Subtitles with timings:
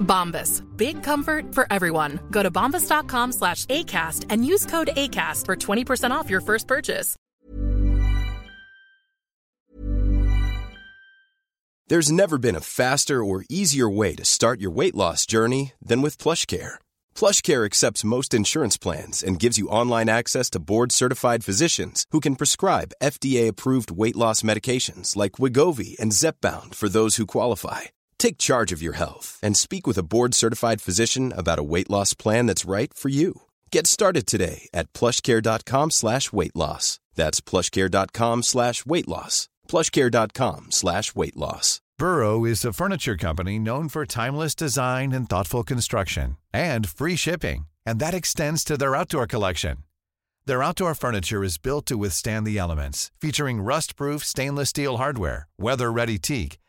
[0.00, 0.62] Bombas.
[0.76, 2.20] Big comfort for everyone.
[2.30, 7.16] Go to bombas.com slash ACAST and use code ACAST for 20% off your first purchase.
[11.88, 16.02] There's never been a faster or easier way to start your weight loss journey than
[16.02, 16.80] with PlushCare.
[17.14, 22.34] PlushCare accepts most insurance plans and gives you online access to board-certified physicians who can
[22.34, 27.82] prescribe FDA-approved weight loss medications like Wigovi and Zepbound for those who qualify.
[28.18, 32.14] Take charge of your health and speak with a board-certified physician about a weight loss
[32.14, 33.42] plan that's right for you.
[33.70, 36.98] Get started today at plushcare.com slash weight loss.
[37.14, 39.48] That's plushcare.com slash weight loss.
[39.68, 41.80] plushcare.com slash weight loss.
[41.98, 47.66] Burrow is a furniture company known for timeless design and thoughtful construction and free shipping,
[47.86, 49.78] and that extends to their outdoor collection.
[50.44, 56.18] Their outdoor furniture is built to withstand the elements, featuring rust-proof stainless steel hardware, weather-ready
[56.18, 56.58] teak,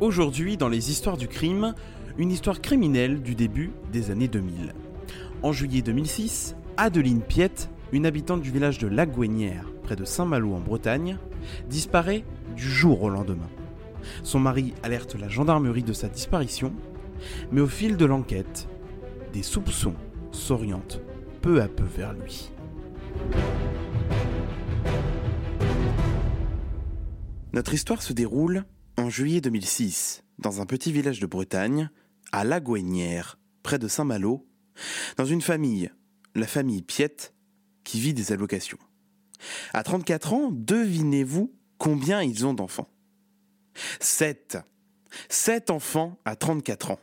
[0.00, 1.74] Aujourd'hui, dans les histoires du crime,
[2.18, 4.72] une histoire criminelle du début des années 2000.
[5.42, 10.60] En juillet 2006, Adeline Piette, une habitante du village de Lagouenière, près de Saint-Malo en
[10.60, 11.18] Bretagne,
[11.68, 12.22] disparaît
[12.54, 13.48] du jour au lendemain.
[14.22, 16.72] Son mari alerte la gendarmerie de sa disparition,
[17.50, 18.68] mais au fil de l'enquête,
[19.32, 19.94] des soupçons
[20.30, 21.00] s'orientent
[21.42, 22.52] peu à peu vers lui.
[27.52, 28.64] Notre histoire se déroule
[28.98, 31.88] en juillet 2006, dans un petit village de Bretagne,
[32.32, 34.44] à Lagouenière, près de Saint-Malo,
[35.16, 35.90] dans une famille,
[36.34, 37.32] la famille Piette,
[37.84, 38.78] qui vit des allocations.
[39.72, 42.90] À 34 ans, devinez-vous combien ils ont d'enfants?
[44.00, 44.58] Sept.
[45.28, 47.00] Sept enfants à 34 ans.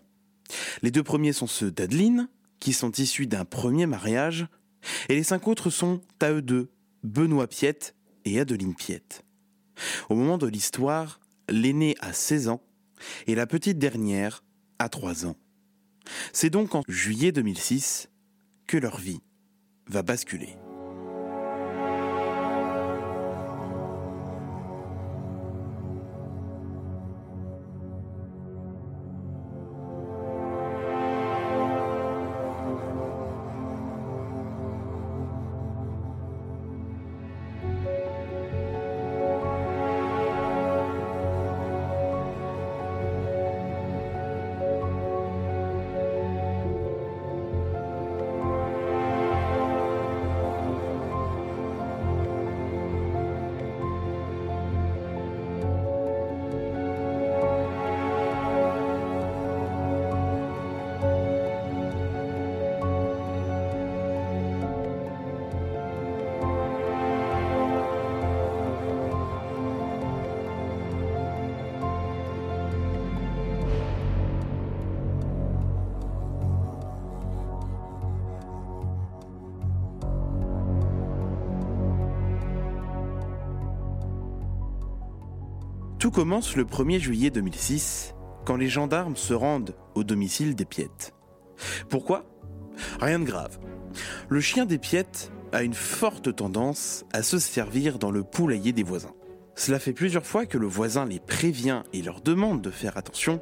[0.81, 2.27] Les deux premiers sont ceux d'Adeline,
[2.59, 4.47] qui sont issus d'un premier mariage,
[5.07, 6.69] et les cinq autres sont à eux deux,
[7.03, 7.95] Benoît Piette
[8.25, 9.23] et Adeline Piette.
[10.09, 11.19] Au moment de l'histoire,
[11.49, 12.61] l'aîné a 16 ans
[13.27, 14.43] et la petite dernière
[14.79, 15.35] a 3 ans.
[16.33, 18.09] C'est donc en juillet 2006
[18.67, 19.21] que leur vie
[19.87, 20.55] va basculer.
[85.99, 88.13] Tout commence le 1er juillet 2006,
[88.45, 91.13] quand les gendarmes se rendent au domicile des Piettes.
[91.89, 92.25] Pourquoi?
[92.99, 93.57] Rien de grave.
[94.27, 98.83] Le chien des Piettes a une forte tendance à se servir dans le poulailler des
[98.83, 99.13] voisins.
[99.55, 103.41] Cela fait plusieurs fois que le voisin les prévient et leur demande de faire attention,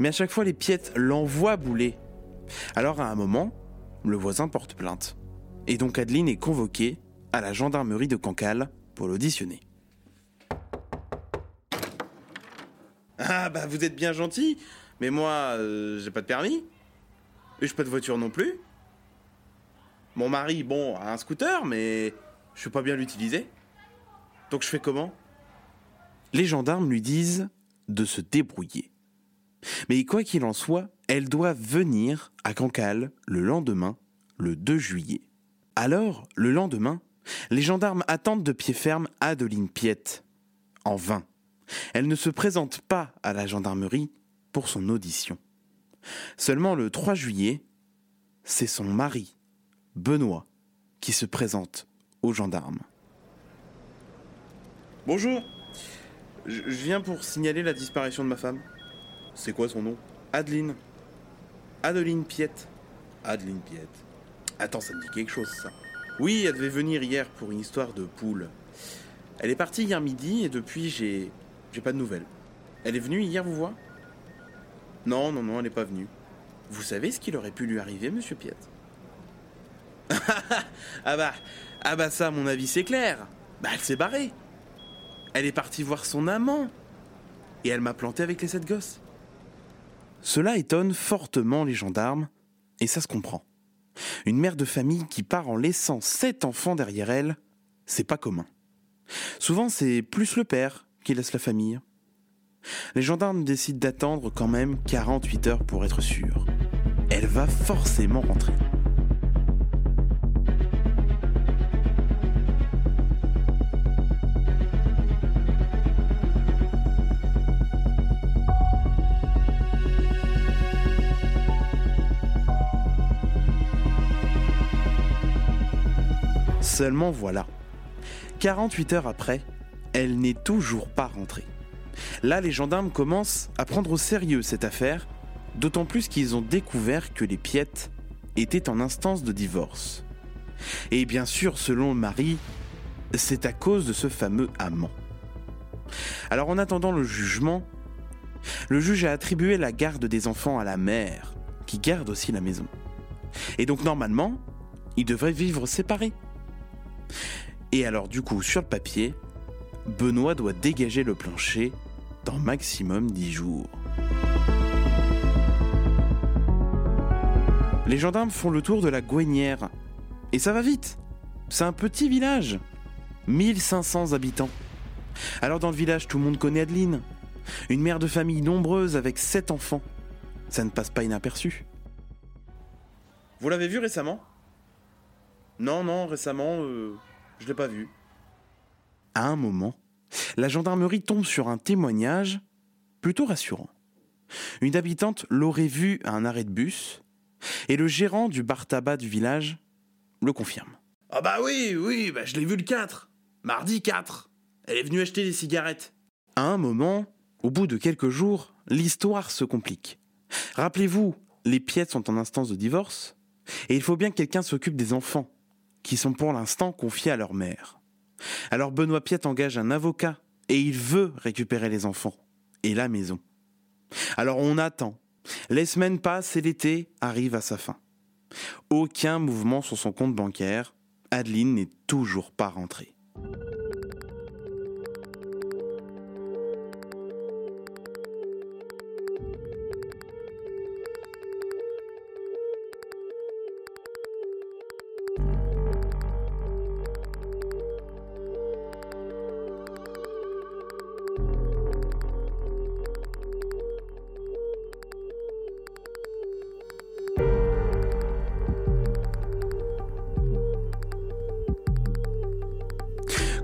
[0.00, 1.96] mais à chaque fois les Piettes l'envoient bouler.
[2.74, 3.52] Alors à un moment,
[4.04, 5.16] le voisin porte plainte.
[5.68, 6.98] Et donc Adeline est convoquée
[7.32, 9.60] à la gendarmerie de Cancale pour l'auditionner.
[13.18, 14.58] Ah bah vous êtes bien gentil,
[15.00, 16.64] mais moi euh, j'ai pas de permis.
[17.60, 18.54] Et j'ai pas de voiture non plus.
[20.16, 22.14] Mon mari, bon, a un scooter, mais
[22.54, 23.46] je sais pas bien l'utiliser.
[24.50, 25.12] Donc je fais comment?
[26.32, 27.48] Les gendarmes lui disent
[27.88, 28.90] de se débrouiller.
[29.88, 33.96] Mais quoi qu'il en soit, elle doit venir à Cancale le lendemain,
[34.38, 35.22] le 2 juillet.
[35.76, 37.00] Alors, le lendemain,
[37.50, 40.24] les gendarmes attendent de pied ferme Adeline Piette.
[40.84, 41.24] En vain.
[41.92, 44.10] Elle ne se présente pas à la gendarmerie
[44.52, 45.38] pour son audition.
[46.36, 47.62] Seulement le 3 juillet,
[48.44, 49.36] c'est son mari,
[49.96, 50.46] Benoît,
[51.00, 51.86] qui se présente
[52.22, 52.80] aux gendarmes.
[55.06, 55.42] Bonjour,
[56.46, 58.60] je viens pour signaler la disparition de ma femme.
[59.34, 59.96] C'est quoi son nom?
[60.32, 60.74] Adeline.
[61.82, 62.68] Adeline Piette.
[63.24, 63.88] Adeline Piette.
[64.58, 65.70] Attends, ça me dit quelque chose, ça.
[66.20, 68.48] Oui, elle devait venir hier pour une histoire de poule.
[69.40, 71.30] Elle est partie hier midi et depuis, j'ai.
[71.74, 72.24] J'ai pas de nouvelles.
[72.84, 73.72] Elle est venue hier vous voir?
[75.06, 76.06] Non, non, non, elle n'est pas venue.
[76.70, 78.68] Vous savez ce qu'il aurait pu lui arriver, monsieur Piette
[81.04, 81.34] Ah bah.
[81.82, 83.26] Ah bah ça, à mon avis, c'est clair.
[83.60, 84.30] Bah, elle s'est barrée.
[85.34, 86.70] Elle est partie voir son amant.
[87.64, 89.00] Et elle m'a planté avec les sept gosses.
[90.22, 92.28] Cela étonne fortement les gendarmes,
[92.80, 93.44] et ça se comprend.
[94.26, 97.36] Une mère de famille qui part en laissant sept enfants derrière elle,
[97.84, 98.46] c'est pas commun.
[99.38, 101.78] Souvent, c'est plus le père qui laisse la famille.
[102.94, 106.46] Les gendarmes décident d'attendre quand même 48 heures pour être sûrs.
[107.10, 108.54] Elle va forcément rentrer.
[126.60, 127.46] Seulement voilà.
[128.40, 129.42] 48 heures après,
[129.94, 131.46] elle n'est toujours pas rentrée.
[132.22, 135.06] Là, les gendarmes commencent à prendre au sérieux cette affaire,
[135.54, 137.90] d'autant plus qu'ils ont découvert que les Piettes
[138.36, 140.04] étaient en instance de divorce.
[140.90, 142.36] Et bien sûr, selon le mari,
[143.14, 144.90] c'est à cause de ce fameux amant.
[146.30, 147.62] Alors en attendant le jugement,
[148.68, 151.34] le juge a attribué la garde des enfants à la mère,
[151.66, 152.66] qui garde aussi la maison.
[153.58, 154.38] Et donc normalement,
[154.96, 156.12] ils devraient vivre séparés.
[157.70, 159.14] Et alors du coup, sur le papier,
[159.86, 161.72] Benoît doit dégager le plancher
[162.24, 163.66] dans maximum 10 jours.
[167.86, 169.68] Les gendarmes font le tour de la Gouenière.
[170.32, 170.98] Et ça va vite.
[171.50, 172.58] C'est un petit village.
[173.26, 174.48] 1500 habitants.
[175.42, 177.02] Alors dans le village, tout le monde connaît Adeline.
[177.68, 179.82] Une mère de famille nombreuse avec 7 enfants.
[180.48, 181.66] Ça ne passe pas inaperçu.
[183.40, 184.20] Vous l'avez vu récemment?
[185.58, 186.96] Non, non, récemment, euh,
[187.38, 187.88] je l'ai pas vu.
[189.14, 189.76] À un moment,
[190.36, 192.40] la gendarmerie tombe sur un témoignage
[193.00, 193.70] plutôt rassurant.
[194.60, 197.02] Une habitante l'aurait vu à un arrêt de bus
[197.68, 199.58] et le gérant du bar tabac du village
[200.20, 200.76] le confirme.
[201.10, 203.10] Ah bah oui, oui, bah je l'ai vu le 4.
[203.42, 204.30] Mardi 4.
[204.64, 205.92] Elle est venue acheter des cigarettes.
[206.34, 207.06] À un moment,
[207.42, 210.00] au bout de quelques jours, l'histoire se complique.
[210.54, 213.16] Rappelez-vous, les Piettes sont en instance de divorce
[213.68, 215.30] et il faut bien que quelqu'un s'occupe des enfants
[215.82, 217.78] qui sont pour l'instant confiés à leur mère.
[218.50, 222.14] Alors Benoît Piette engage un avocat et il veut récupérer les enfants
[222.62, 223.18] et la maison.
[224.16, 224.98] Alors on attend.
[225.48, 227.76] Les semaines passent et l'été arrive à sa fin.
[228.70, 230.74] Aucun mouvement sur son compte bancaire.
[231.10, 232.94] Adeline n'est toujours pas rentrée.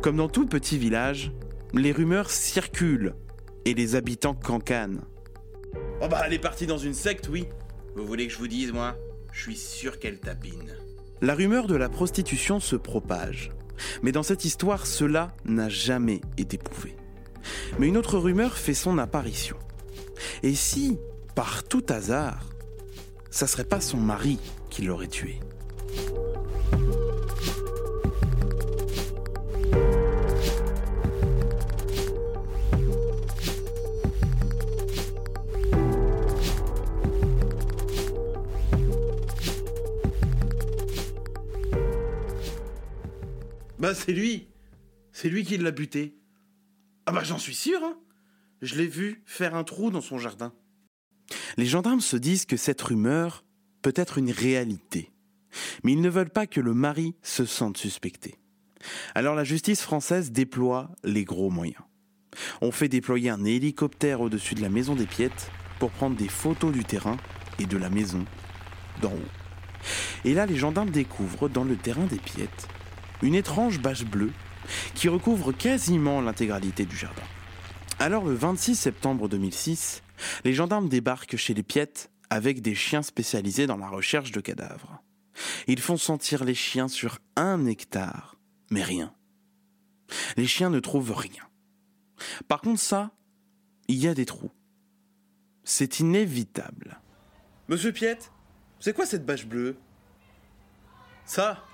[0.02, 1.30] Comme dans tout petit village,
[1.74, 3.14] les rumeurs circulent
[3.66, 5.02] et les habitants cancanent.
[6.00, 7.46] Oh bah elle est partie dans une secte, oui.
[7.94, 8.96] Vous voulez que je vous dise, moi?
[9.30, 10.74] Je suis sûr qu'elle tapine.
[11.20, 13.52] La rumeur de la prostitution se propage.
[14.02, 16.96] Mais dans cette histoire, cela n'a jamais été prouvé.
[17.78, 19.58] Mais une autre rumeur fait son apparition.
[20.42, 20.98] Et si,
[21.34, 22.48] par tout hasard,
[23.30, 24.38] ça serait pas son mari
[24.70, 25.40] qui l'aurait tué
[43.80, 44.46] Bah c'est lui
[45.10, 46.14] C'est lui qui l'a buté.
[47.06, 47.96] Ah bah j'en suis sûr, hein
[48.60, 50.52] Je l'ai vu faire un trou dans son jardin.
[51.56, 53.42] Les gendarmes se disent que cette rumeur
[53.80, 55.10] peut être une réalité.
[55.82, 58.34] Mais ils ne veulent pas que le mari se sente suspecté.
[59.14, 61.84] Alors la justice française déploie les gros moyens.
[62.60, 66.70] On fait déployer un hélicoptère au-dessus de la maison des Piètes pour prendre des photos
[66.70, 67.16] du terrain
[67.58, 68.26] et de la maison
[69.00, 69.32] d'en haut.
[70.26, 72.68] Et là, les gendarmes découvrent dans le terrain des Piètes
[73.22, 74.32] une étrange bâche bleue
[74.94, 77.22] qui recouvre quasiment l'intégralité du jardin.
[77.98, 80.02] Alors le 26 septembre 2006,
[80.44, 85.02] les gendarmes débarquent chez les Piètes avec des chiens spécialisés dans la recherche de cadavres.
[85.66, 88.36] Ils font sentir les chiens sur un hectare,
[88.70, 89.12] mais rien.
[90.36, 91.44] Les chiens ne trouvent rien.
[92.48, 93.10] Par contre ça,
[93.88, 94.52] il y a des trous.
[95.64, 97.00] C'est inévitable.
[97.68, 98.32] Monsieur Piette,
[98.78, 99.76] c'est quoi cette bâche bleue?
[101.24, 101.64] Ça?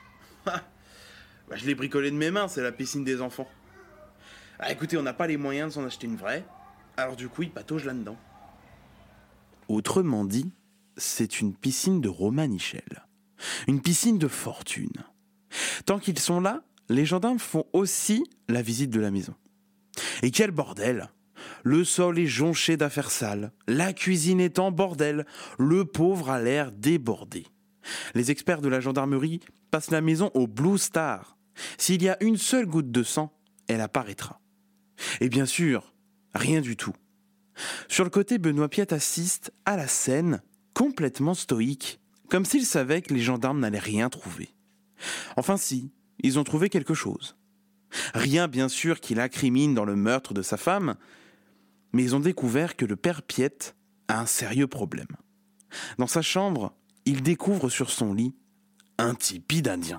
[1.48, 3.48] Bah, je l'ai bricolé de mes mains, c'est la piscine des enfants.
[4.58, 6.44] Ah, écoutez, on n'a pas les moyens de s'en acheter une vraie,
[6.96, 8.16] alors du coup, il patauge là-dedans.
[9.68, 10.50] Autrement dit,
[10.96, 13.04] c'est une piscine de Romanichel.
[13.68, 15.04] Une piscine de fortune.
[15.84, 19.34] Tant qu'ils sont là, les gendarmes font aussi la visite de la maison.
[20.22, 21.10] Et quel bordel
[21.62, 25.26] Le sol est jonché d'affaires sales, la cuisine est en bordel,
[25.58, 27.46] le pauvre a l'air débordé.
[28.14, 31.35] Les experts de la gendarmerie passent la maison au Blue Star,
[31.78, 33.32] s'il y a une seule goutte de sang,
[33.68, 34.40] elle apparaîtra.
[35.20, 35.94] Et bien sûr,
[36.34, 36.94] rien du tout.
[37.88, 40.42] Sur le côté, Benoît Piette assiste à la scène,
[40.74, 44.54] complètement stoïque, comme s'il savait que les gendarmes n'allaient rien trouver.
[45.36, 47.36] Enfin si, ils ont trouvé quelque chose.
[48.14, 50.96] Rien bien sûr qui l'incrimine dans le meurtre de sa femme,
[51.92, 53.76] mais ils ont découvert que le père Piette
[54.08, 55.06] a un sérieux problème.
[55.98, 58.34] Dans sa chambre, il découvre sur son lit
[58.98, 59.98] un tipi d'Indien.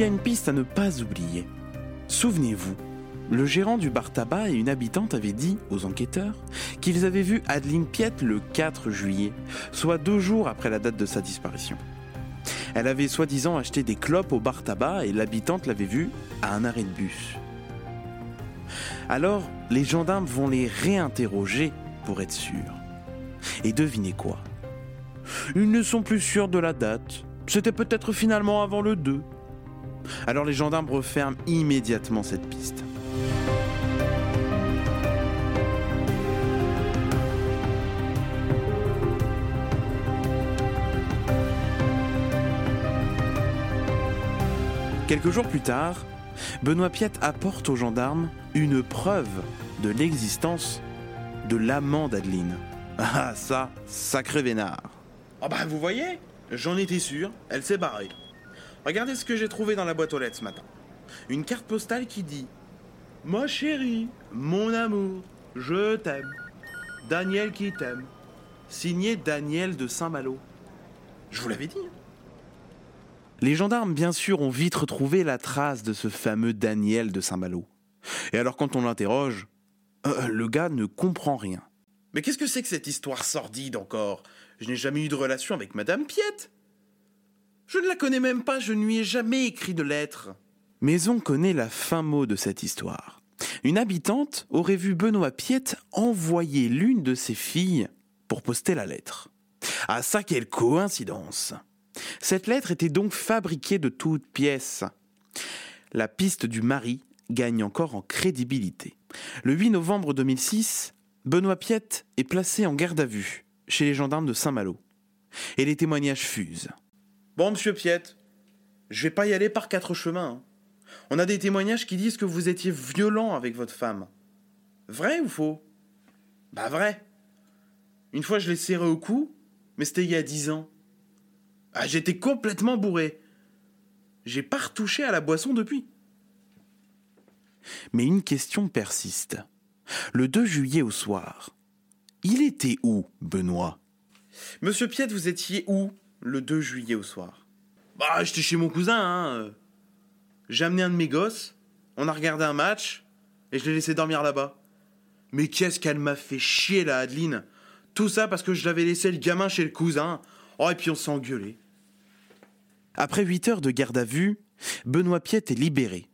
[0.00, 1.46] Y a une piste à ne pas oublier.
[2.08, 2.74] Souvenez-vous,
[3.30, 6.32] le gérant du bar tabac et une habitante avaient dit aux enquêteurs
[6.80, 9.34] qu'ils avaient vu Adeline Piette le 4 juillet,
[9.72, 11.76] soit deux jours après la date de sa disparition.
[12.74, 16.08] Elle avait soi-disant acheté des clopes au bar tabac et l'habitante l'avait vue
[16.40, 17.36] à un arrêt de bus.
[19.10, 21.74] Alors, les gendarmes vont les réinterroger
[22.06, 22.54] pour être sûrs.
[23.64, 24.38] Et devinez quoi?
[25.54, 27.22] Ils ne sont plus sûrs de la date.
[27.46, 29.20] C'était peut-être finalement avant le 2.
[30.26, 32.84] Alors les gendarmes referment immédiatement cette piste.
[45.10, 46.06] Quelques jours plus tard,
[46.62, 49.42] Benoît Piette apporte aux gendarmes une preuve
[49.82, 50.80] de l'existence
[51.48, 52.54] de l'amant d'Adeline.
[52.96, 54.82] Ah ça, sacré vénard.
[55.42, 56.20] Ah bah vous voyez,
[56.52, 58.08] j'en étais sûr, elle s'est barrée.
[58.84, 60.62] Regardez ce que j'ai trouvé dans la boîte aux lettres ce matin.
[61.28, 62.46] Une carte postale qui dit
[63.24, 65.22] Ma chérie, mon amour,
[65.54, 66.32] je t'aime.
[67.08, 68.04] Daniel qui t'aime.
[68.68, 70.38] Signé Daniel de Saint-Malo.
[71.30, 71.76] Je vous l'avais dit.
[71.78, 71.90] Hein.
[73.42, 77.66] Les gendarmes, bien sûr, ont vite retrouvé la trace de ce fameux Daniel de Saint-Malo.
[78.32, 79.46] Et alors, quand on l'interroge,
[80.06, 81.62] euh, le gars ne comprend rien.
[82.12, 84.22] Mais qu'est-ce que c'est que cette histoire sordide encore?
[84.58, 86.50] Je n'ai jamais eu de relation avec Madame Piette.
[87.72, 90.34] Je ne la connais même pas, je ne lui ai jamais écrit de lettre.
[90.80, 93.22] Mais on connaît la fin mot de cette histoire.
[93.62, 97.86] Une habitante aurait vu Benoît Piette envoyer l'une de ses filles
[98.26, 99.28] pour poster la lettre.
[99.86, 101.54] Ah ça, quelle coïncidence
[102.20, 104.82] Cette lettre était donc fabriquée de toutes pièces.
[105.92, 108.96] La piste du mari gagne encore en crédibilité.
[109.44, 110.92] Le 8 novembre 2006,
[111.24, 114.76] Benoît Piette est placé en garde à vue chez les gendarmes de Saint-Malo.
[115.56, 116.70] Et les témoignages fusent.
[117.36, 118.16] Bon, monsieur Piette,
[118.90, 120.42] je vais pas y aller par quatre chemins.
[120.42, 120.42] hein.
[121.10, 124.06] On a des témoignages qui disent que vous étiez violent avec votre femme.
[124.88, 125.62] Vrai ou faux?
[126.52, 127.04] Bah vrai.
[128.12, 129.32] Une fois, je l'ai serré au cou,
[129.76, 130.68] mais c'était il y a dix ans.
[131.74, 133.20] Ah, j'étais complètement bourré.
[134.24, 135.86] J'ai pas retouché à la boisson depuis.
[137.92, 139.38] Mais une question persiste.
[140.12, 141.50] Le 2 juillet au soir,
[142.24, 143.78] il était où, Benoît?
[144.62, 145.92] Monsieur Piette, vous étiez où?
[146.20, 147.46] Le 2 juillet au soir
[147.98, 149.50] Bah, j'étais chez mon cousin, hein.
[150.48, 151.54] J'ai amené un de mes gosses,
[151.96, 153.04] on a regardé un match,
[153.52, 154.56] et je l'ai laissé dormir là-bas.
[155.32, 157.44] Mais qu'est-ce qu'elle m'a fait chier, la Adeline
[157.94, 160.20] Tout ça parce que je l'avais laissé le gamin chez le cousin.
[160.58, 161.58] Oh, et puis on s'est engueulé.
[162.94, 164.38] Après huit heures de garde à vue,
[164.84, 166.08] Benoît Piette est libéré.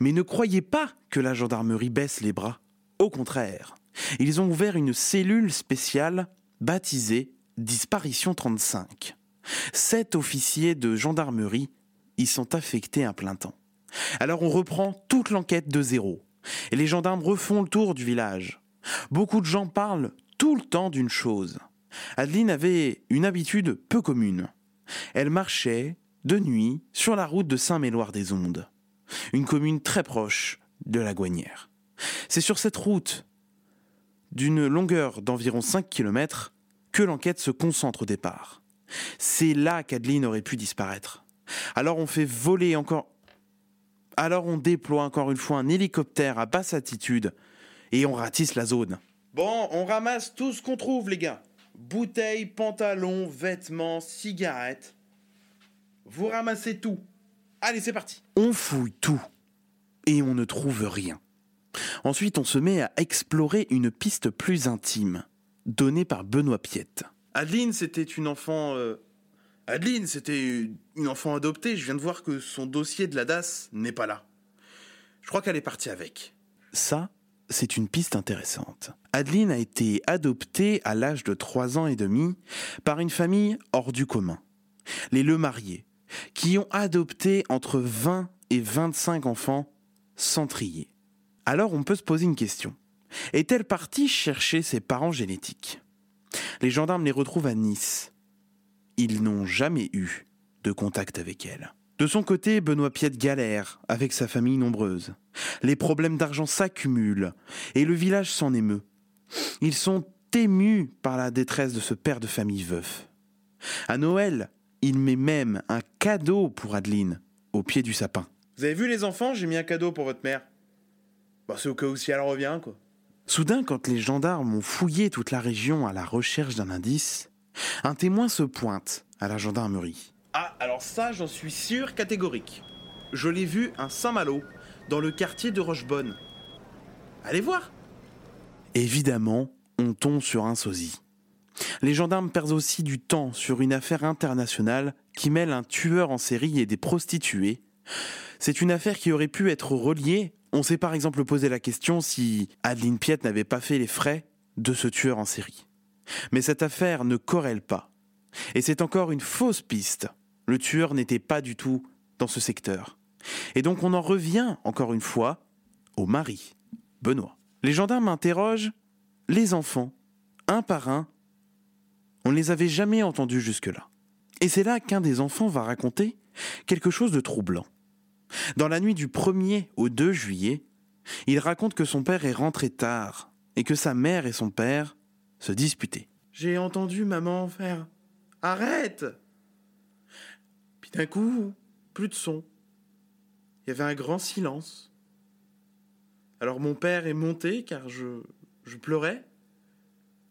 [0.00, 2.60] Mais ne croyez pas que la gendarmerie baisse les bras.
[2.98, 3.76] Au contraire,
[4.18, 6.26] ils ont ouvert une cellule spéciale
[6.60, 9.17] baptisée Disparition 35.
[9.72, 11.70] Sept officiers de gendarmerie
[12.16, 13.54] y sont affectés à plein temps.
[14.20, 16.24] Alors on reprend toute l'enquête de zéro.
[16.70, 18.60] Et les gendarmes refont le tour du village.
[19.10, 21.58] Beaucoup de gens parlent tout le temps d'une chose.
[22.16, 24.48] Adeline avait une habitude peu commune.
[25.14, 28.68] Elle marchait de nuit sur la route de Saint-Méloire-des-Ondes,
[29.32, 31.70] une commune très proche de la Gouanière.
[32.28, 33.26] C'est sur cette route,
[34.32, 36.52] d'une longueur d'environ 5 km,
[36.92, 38.62] que l'enquête se concentre au départ.
[39.18, 41.24] C'est là qu'Adeline aurait pu disparaître.
[41.74, 43.08] Alors on fait voler encore...
[44.16, 47.32] Alors on déploie encore une fois un hélicoptère à basse altitude
[47.92, 48.98] et on ratisse la zone.
[49.34, 51.42] Bon, on ramasse tout ce qu'on trouve, les gars.
[51.76, 54.94] Bouteilles, pantalons, vêtements, cigarettes.
[56.04, 56.98] Vous ramassez tout.
[57.60, 58.22] Allez, c'est parti.
[58.36, 59.20] On fouille tout
[60.06, 61.20] et on ne trouve rien.
[62.02, 65.24] Ensuite, on se met à explorer une piste plus intime,
[65.66, 67.04] donnée par Benoît Piette.
[67.34, 68.74] Adeline, c'était une enfant.
[68.76, 68.96] euh,
[69.66, 71.76] Adeline, c'était une enfant adoptée.
[71.76, 74.24] Je viens de voir que son dossier de la DAS n'est pas là.
[75.22, 76.34] Je crois qu'elle est partie avec.
[76.72, 77.10] Ça,
[77.50, 78.92] c'est une piste intéressante.
[79.12, 82.34] Adeline a été adoptée à l'âge de 3 ans et demi
[82.84, 84.38] par une famille hors du commun.
[85.12, 85.84] Les Le Mariés,
[86.32, 89.70] qui ont adopté entre 20 et 25 enfants
[90.16, 90.88] sans trier.
[91.44, 92.74] Alors on peut se poser une question.
[93.32, 95.80] Est-elle partie chercher ses parents génétiques?
[96.60, 98.12] Les gendarmes les retrouvent à Nice.
[98.96, 100.26] Ils n'ont jamais eu
[100.64, 101.74] de contact avec elle.
[101.98, 105.14] De son côté, Benoît Piette galère avec sa famille nombreuse.
[105.62, 107.32] Les problèmes d'argent s'accumulent
[107.74, 108.82] et le village s'en émeut.
[109.60, 113.08] Ils sont émus par la détresse de ce père de famille veuf.
[113.88, 114.50] À Noël,
[114.82, 117.20] il met même un cadeau pour Adeline
[117.52, 118.28] au pied du sapin.
[118.56, 120.42] Vous avez vu les enfants, j'ai mis un cadeau pour votre mère.
[121.48, 122.76] Bah, c'est au cas où si elle revient, quoi.
[123.28, 127.30] Soudain, quand les gendarmes ont fouillé toute la région à la recherche d'un indice,
[127.84, 130.14] un témoin se pointe à la gendarmerie.
[130.32, 132.62] Ah, alors ça, j'en suis sûr catégorique.
[133.12, 134.42] Je l'ai vu à Saint-Malo,
[134.88, 136.16] dans le quartier de Rochebonne.
[137.22, 137.70] Allez voir
[138.74, 140.96] Évidemment, on tombe sur un sosie.
[141.82, 146.18] Les gendarmes perdent aussi du temps sur une affaire internationale qui mêle un tueur en
[146.18, 147.60] série et des prostituées.
[148.38, 150.32] C'est une affaire qui aurait pu être reliée.
[150.52, 154.26] On s'est par exemple posé la question si Adeline Piette n'avait pas fait les frais
[154.56, 155.66] de ce tueur en série.
[156.32, 157.90] Mais cette affaire ne corrèle pas.
[158.54, 160.08] Et c'est encore une fausse piste.
[160.46, 161.86] Le tueur n'était pas du tout
[162.18, 162.98] dans ce secteur.
[163.54, 165.40] Et donc on en revient, encore une fois,
[165.96, 166.56] au mari,
[167.02, 167.36] Benoît.
[167.62, 168.72] Les gendarmes interrogent
[169.28, 169.92] les enfants,
[170.46, 171.06] un par un.
[172.24, 173.88] On ne les avait jamais entendus jusque-là.
[174.40, 176.16] Et c'est là qu'un des enfants va raconter
[176.66, 177.66] quelque chose de troublant.
[178.56, 180.62] Dans la nuit du 1er au 2 juillet,
[181.26, 184.96] il raconte que son père est rentré tard et que sa mère et son père
[185.38, 186.08] se disputaient.
[186.32, 187.86] J'ai entendu maman faire
[188.42, 189.04] Arrête
[190.80, 191.52] Puis d'un coup,
[191.94, 192.44] plus de son.
[193.66, 194.92] Il y avait un grand silence.
[196.40, 198.22] Alors mon père est monté car je,
[198.64, 199.24] je pleurais.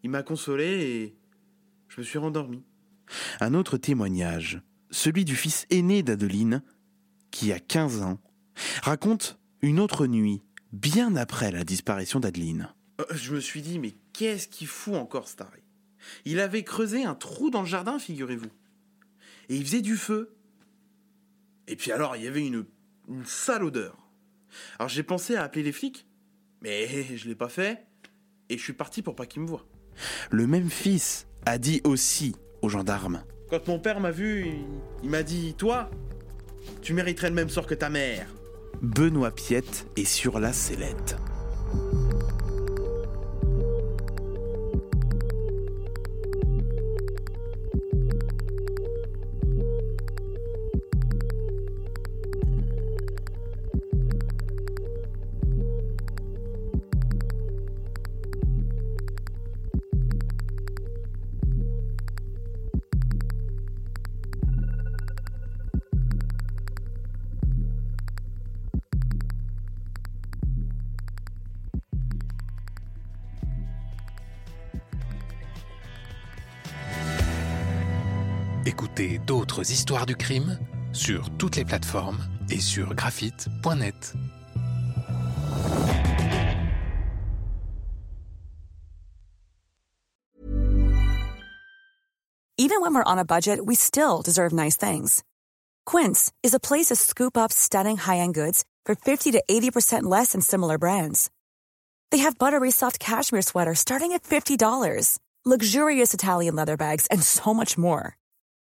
[0.02, 1.16] Il m'a consolé et
[1.88, 2.62] je me suis rendormi.
[3.40, 6.62] Un autre témoignage, celui du fils aîné d'Adeline,
[7.30, 8.18] qui a 15 ans,
[8.82, 12.72] raconte une autre nuit, bien après la disparition d'Adeline.
[13.00, 15.62] Euh, je me suis dit, mais qu'est-ce qu'il fout encore, Starry
[16.24, 18.50] Il avait creusé un trou dans le jardin, figurez-vous.
[19.48, 20.34] Et il faisait du feu.
[21.66, 22.64] Et puis alors, il y avait une,
[23.08, 23.96] une sale odeur.
[24.78, 26.06] Alors j'ai pensé à appeler les flics,
[26.62, 27.86] mais je l'ai pas fait,
[28.48, 29.66] et je suis parti pour pas qu'ils me voient.
[30.30, 33.22] Le même fils a dit aussi aux gendarmes.
[33.50, 34.64] Quand mon père m'a vu, il,
[35.02, 35.90] il m'a dit Toi,
[36.82, 38.26] tu mériterais le même sort que ta mère.
[38.82, 41.16] Benoît Piette est sur la sellette.
[79.28, 80.58] D'autres histoires du crime
[80.92, 82.18] sur toutes les plateformes
[82.50, 84.14] et sur graphite.net.
[92.60, 95.22] Even when we're on a budget, we still deserve nice things.
[95.86, 100.32] Quince is a place to scoop up stunning high-end goods for 50 to 80% less
[100.32, 101.30] than similar brands.
[102.10, 107.54] They have buttery soft cashmere sweaters starting at $50, luxurious Italian leather bags, and so
[107.54, 108.16] much more.